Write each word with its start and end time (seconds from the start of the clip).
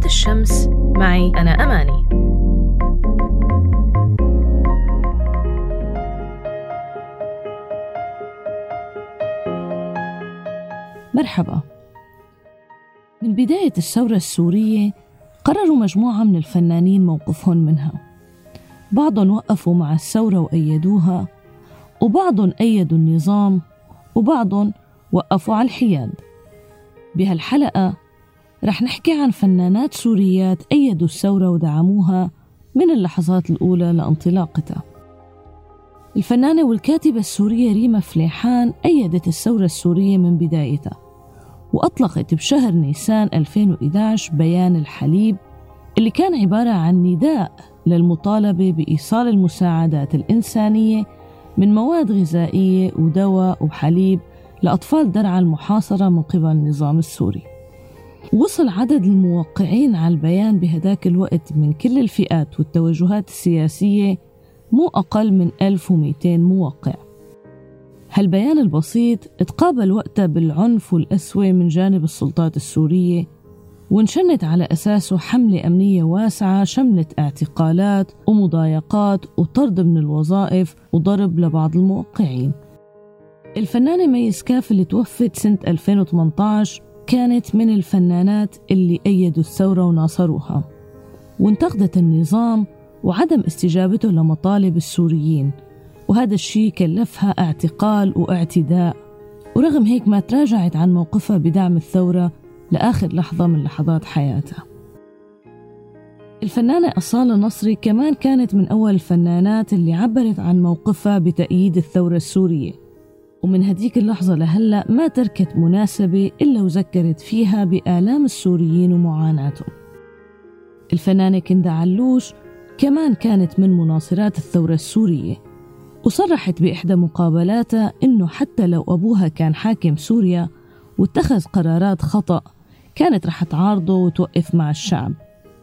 بنات 0.00 0.12
الشمس. 0.12 0.68
معي 0.96 1.32
أنا 1.36 1.50
أماني. 1.50 2.02
مرحبا. 11.14 11.60
من 13.22 13.34
بداية 13.34 13.72
الثورة 13.78 14.16
السورية 14.16 14.92
قرروا 15.44 15.76
مجموعة 15.76 16.24
من 16.24 16.36
الفنانين 16.36 17.06
موقفهم 17.06 17.56
منها. 17.56 17.92
بعضهم 18.92 19.30
وقفوا 19.30 19.74
مع 19.74 19.92
الثورة 19.92 20.38
وأيدوها 20.38 21.26
وبعضهم 22.00 22.52
أيدوا 22.60 22.98
النظام 22.98 23.60
وبعضهم 24.14 24.72
وقفوا 25.12 25.54
على 25.54 25.66
الحياد. 25.66 26.12
بهالحلقة 27.14 27.99
رح 28.64 28.82
نحكي 28.82 29.12
عن 29.12 29.30
فنانات 29.30 29.94
سوريات 29.94 30.62
أيدوا 30.72 31.06
الثورة 31.06 31.50
ودعموها 31.50 32.30
من 32.74 32.90
اللحظات 32.90 33.50
الأولى 33.50 33.92
لانطلاقتها. 33.92 34.82
الفنانة 36.16 36.64
والكاتبة 36.64 37.18
السورية 37.18 37.72
ريما 37.72 38.00
فليحان 38.00 38.72
أيدت 38.84 39.28
الثورة 39.28 39.64
السورية 39.64 40.18
من 40.18 40.36
بدايتها 40.36 40.96
وأطلقت 41.72 42.34
بشهر 42.34 42.72
نيسان 42.72 43.28
2011 43.34 44.34
بيان 44.34 44.76
الحليب 44.76 45.36
اللي 45.98 46.10
كان 46.10 46.34
عبارة 46.34 46.70
عن 46.70 47.02
نداء 47.02 47.52
للمطالبة 47.86 48.72
بإيصال 48.72 49.28
المساعدات 49.28 50.14
الإنسانية 50.14 51.04
من 51.58 51.74
مواد 51.74 52.12
غذائية 52.12 52.92
ودواء 52.98 53.64
وحليب 53.64 54.20
لأطفال 54.62 55.12
درعا 55.12 55.38
المحاصرة 55.38 56.08
من 56.08 56.22
قبل 56.22 56.46
النظام 56.46 56.98
السوري. 56.98 57.59
وصل 58.32 58.68
عدد 58.68 59.04
الموقعين 59.04 59.94
على 59.94 60.14
البيان 60.14 60.58
بهداك 60.58 61.06
الوقت 61.06 61.52
من 61.56 61.72
كل 61.72 61.98
الفئات 61.98 62.58
والتوجهات 62.58 63.28
السياسية 63.28 64.18
مو 64.72 64.88
أقل 64.88 65.32
من 65.32 65.50
1200 65.62 66.36
موقع. 66.38 66.94
هالبيان 68.12 68.58
البسيط 68.58 69.18
اتقابل 69.40 69.92
وقتها 69.92 70.26
بالعنف 70.26 70.94
والقسوة 70.94 71.52
من 71.52 71.68
جانب 71.68 72.04
السلطات 72.04 72.56
السورية 72.56 73.24
وانشنت 73.90 74.44
على 74.44 74.68
أساسه 74.72 75.18
حملة 75.18 75.66
أمنية 75.66 76.02
واسعة 76.02 76.64
شملت 76.64 77.18
اعتقالات 77.18 78.12
ومضايقات 78.26 79.26
وطرد 79.38 79.80
من 79.80 79.98
الوظائف 79.98 80.74
وضرب 80.92 81.38
لبعض 81.38 81.76
الموقعين. 81.76 82.52
الفنانة 83.56 84.06
ميس 84.06 84.42
كاف 84.42 84.70
اللي 84.70 84.84
توفت 84.84 85.36
سنة 85.36 85.58
2018 85.66 86.82
كانت 87.10 87.54
من 87.54 87.70
الفنانات 87.70 88.56
اللي 88.70 89.00
أيدوا 89.06 89.42
الثورة 89.42 89.84
وناصروها. 89.84 90.64
وانتقدت 91.40 91.96
النظام 91.96 92.66
وعدم 93.04 93.40
استجابته 93.40 94.08
لمطالب 94.08 94.76
السوريين 94.76 95.50
وهذا 96.08 96.34
الشيء 96.34 96.70
كلفها 96.70 97.30
اعتقال 97.30 98.12
واعتداء. 98.16 98.96
ورغم 99.56 99.82
هيك 99.82 100.08
ما 100.08 100.20
تراجعت 100.20 100.76
عن 100.76 100.94
موقفها 100.94 101.38
بدعم 101.38 101.76
الثورة 101.76 102.32
لآخر 102.70 103.12
لحظة 103.12 103.46
من 103.46 103.62
لحظات 103.62 104.04
حياتها. 104.04 104.64
الفنانة 106.42 106.92
أصالة 106.98 107.36
نصري 107.36 107.74
كمان 107.74 108.14
كانت 108.14 108.54
من 108.54 108.68
أول 108.68 108.94
الفنانات 108.94 109.72
اللي 109.72 109.94
عبرت 109.94 110.40
عن 110.40 110.62
موقفها 110.62 111.18
بتأييد 111.18 111.76
الثورة 111.76 112.16
السورية. 112.16 112.72
ومن 113.42 113.62
هديك 113.64 113.98
اللحظة 113.98 114.34
لهلأ 114.34 114.84
ما 114.88 115.08
تركت 115.08 115.56
مناسبة 115.56 116.30
إلا 116.42 116.62
وذكرت 116.62 117.20
فيها 117.20 117.64
بآلام 117.64 118.24
السوريين 118.24 118.92
ومعاناتهم. 118.92 119.68
الفنانة 120.92 121.38
كندا 121.38 121.70
علوش 121.70 122.32
كمان 122.78 123.14
كانت 123.14 123.60
من 123.60 123.70
مناصرات 123.76 124.38
الثورة 124.38 124.74
السورية 124.74 125.36
وصرحت 126.04 126.62
بإحدى 126.62 126.94
مقابلاتها 126.94 127.92
إنه 128.02 128.26
حتى 128.26 128.66
لو 128.66 128.84
أبوها 128.88 129.28
كان 129.28 129.54
حاكم 129.54 129.96
سوريا 129.96 130.48
واتخذ 130.98 131.44
قرارات 131.44 132.02
خطأ 132.02 132.40
كانت 132.94 133.26
رح 133.26 133.44
تعارضه 133.44 133.94
وتوقف 133.94 134.54
مع 134.54 134.70
الشعب. 134.70 135.12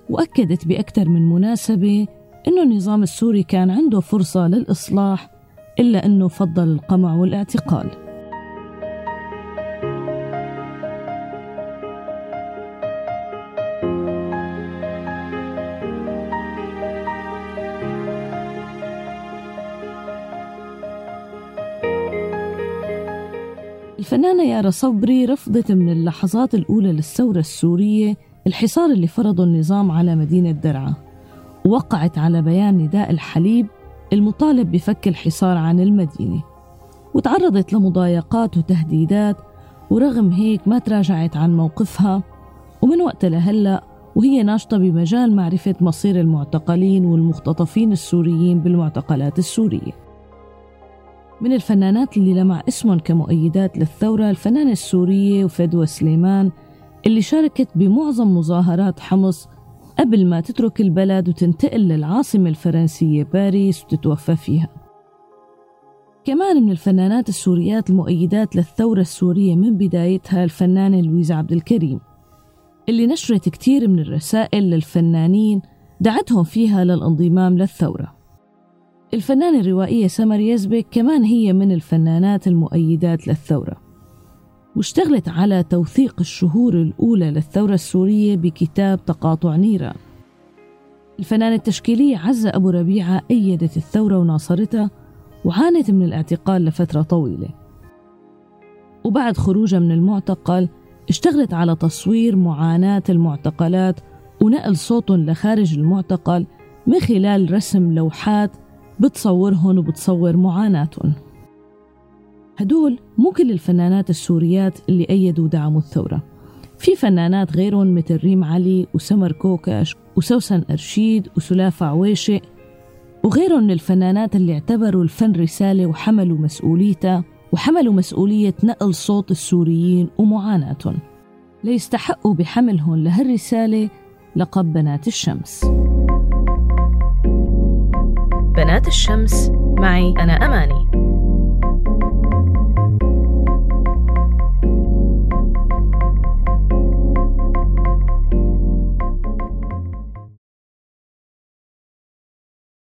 وأكدت 0.10 0.68
بأكثر 0.68 1.10
من 1.10 1.30
مناسبة 1.30 2.08
إنه 2.48 2.64
النظام 2.64 3.04
السوري 3.04 3.44
كان 3.44 3.70
عنده 3.70 4.00
فرصة 4.00 4.48
للإصلاح 4.48 5.37
إلا 5.80 6.06
أنه 6.06 6.28
فضل 6.28 6.64
القمع 6.64 7.14
والاعتقال. 7.14 7.90
الفنانة 24.00 24.44
يارا 24.44 24.70
صبري 24.70 25.26
رفضت 25.26 25.72
من 25.72 25.90
اللحظات 25.90 26.56
الأولى 26.56 26.92
للثورة 26.92 27.40
السورية 27.40 28.16
الحصار 28.48 28.92
اللي 28.92 29.08
فرضه 29.08 29.44
النظام 29.44 29.92
على 29.92 30.16
مدينة 30.16 30.52
درعا 30.52 30.94
ووقعت 31.66 32.18
على 32.18 32.42
بيان 32.42 32.78
نداء 32.78 33.12
الحليب 33.12 33.68
المطالب 34.14 34.72
بفك 34.72 35.08
الحصار 35.08 35.58
عن 35.58 35.80
المدينة. 35.80 36.44
وتعرضت 37.14 37.74
لمضايقات 37.74 38.58
وتهديدات 38.58 39.38
ورغم 39.90 40.32
هيك 40.32 40.68
ما 40.68 40.80
تراجعت 40.80 41.38
عن 41.38 41.58
موقفها. 41.58 42.24
ومن 42.82 43.02
وقت 43.02 43.26
لهلأ 43.26 43.84
وهي 44.16 44.44
ناشطة 44.44 44.78
بمجال 44.78 45.36
معرفة 45.36 45.76
مصير 45.82 46.20
المعتقلين 46.20 47.06
والمختطفين 47.06 47.92
السوريين 47.92 48.60
بالمعتقلات 48.60 49.40
السورية. 49.40 50.08
من 51.42 51.54
الفنانات 51.54 52.18
اللي 52.18 52.34
لمع 52.34 52.62
اسمهم 52.68 53.00
كمؤيدات 53.00 53.78
للثورة 53.78 54.30
الفنانة 54.30 54.72
السورية 54.72 55.46
وفدوى 55.46 55.86
سليمان 55.86 56.52
اللي 57.06 57.22
شاركت 57.22 57.68
بمعظم 57.76 58.38
مظاهرات 58.38 59.00
حمص 59.00 59.48
قبل 60.00 60.26
ما 60.26 60.42
تترك 60.42 60.82
البلد 60.82 61.30
وتنتقل 61.30 61.80
للعاصمة 61.80 62.50
الفرنسية 62.50 63.24
باريس 63.24 63.84
وتتوفى 63.84 64.36
فيها. 64.36 64.70
كمان 66.26 66.64
من 66.64 66.72
الفنانات 66.72 67.30
السوريات 67.30 67.90
المؤيدات 67.90 68.56
للثورة 68.56 69.02
السورية 69.02 69.56
من 69.56 69.78
بدايتها 69.78 70.44
الفنانة 70.44 71.02
لويزا 71.02 71.36
عبد 71.36 71.52
الكريم 71.52 72.00
اللي 72.90 73.08
نشرت 73.08 73.50
كتير 73.50 73.88
من 73.88 74.00
الرسائل 74.00 74.64
للفنانين 74.64 75.62
دعتهم 76.02 76.44
فيها 76.44 76.84
للانضمام 76.84 77.58
للثورة. 77.58 78.18
الفنانة 79.14 79.60
الروائية 79.60 80.08
سمر 80.08 80.40
يزبك 80.40 80.88
كمان 80.92 81.24
هي 81.24 81.54
من 81.54 81.72
الفنانات 81.72 82.48
المؤيدات 82.48 83.28
للثورة. 83.28 83.87
واشتغلت 84.78 85.30
على 85.30 85.64
توثيق 85.64 86.16
الشهور 86.20 86.74
الأولى 86.74 87.32
للثورة 87.32 87.74
السورية 87.74 88.36
بكتاب 88.36 89.06
تقاطع 89.06 89.56
نيران 89.56 89.96
الفنانة 91.20 91.56
التشكيلية 91.56 92.18
عزة 92.18 92.50
أبو 92.50 92.70
ربيعة 92.70 93.22
أيدت 93.32 93.78
الثورة 93.78 94.18
وناصرتها 94.18 94.90
وعانت 95.46 95.92
من 95.92 96.04
الاعتقال 96.04 96.66
لفترة 96.66 97.02
طويلة. 97.02 97.50
وبعد 99.04 99.38
خروجها 99.38 99.80
من 99.80 99.92
المعتقل 99.92 100.70
اشتغلت 101.10 101.54
على 101.54 101.76
تصوير 101.76 102.36
معاناة 102.36 103.04
المعتقلات 103.10 104.00
ونقل 104.42 104.76
صوتهم 104.76 105.26
لخارج 105.26 105.78
المعتقل 105.78 106.46
من 106.88 107.00
خلال 107.00 107.54
رسم 107.54 107.94
لوحات 107.94 108.52
بتصورهم 109.00 109.78
وبتصور 109.78 110.38
معاناتهم. 110.38 111.14
هدول 112.58 113.00
مو 113.18 113.32
كل 113.32 113.52
الفنانات 113.52 114.10
السوريات 114.10 114.80
اللي 114.90 115.08
أيدوا 115.10 115.46
ودعموا 115.46 115.80
الثورة. 115.80 116.24
في 116.78 116.96
فنانات 116.96 117.58
غيرهم 117.58 117.96
مثل 117.96 118.18
ريم 118.18 118.44
علي 118.44 118.88
وسمر 118.94 119.32
كوكاش 119.32 119.96
وسوسن 120.16 120.64
أرشيد 120.72 121.28
وسلافة 121.38 121.86
عويشة 121.86 122.42
وغيرهم 123.24 123.64
من 123.64 123.72
الفنانات 123.72 124.36
اللي 124.36 124.54
اعتبروا 124.54 125.04
الفن 125.04 125.32
رسالة 125.32 125.86
وحملوا 125.86 126.38
مسؤوليتها 126.38 127.24
وحملوا 127.52 127.94
مسؤولية 127.94 128.54
نقل 128.64 128.94
صوت 128.94 129.32
السوريين 129.32 130.10
ومعاناتهم. 130.18 130.98
ليستحقوا 131.64 132.34
بحملهم 132.34 132.96
لهالرسالة 132.96 133.90
لقب 134.36 134.74
بنات 134.74 135.08
الشمس. 135.08 135.66
بنات 138.56 138.88
الشمس 138.88 139.52
معي 139.80 140.14
أنا 140.20 140.34
أماني. 140.34 140.87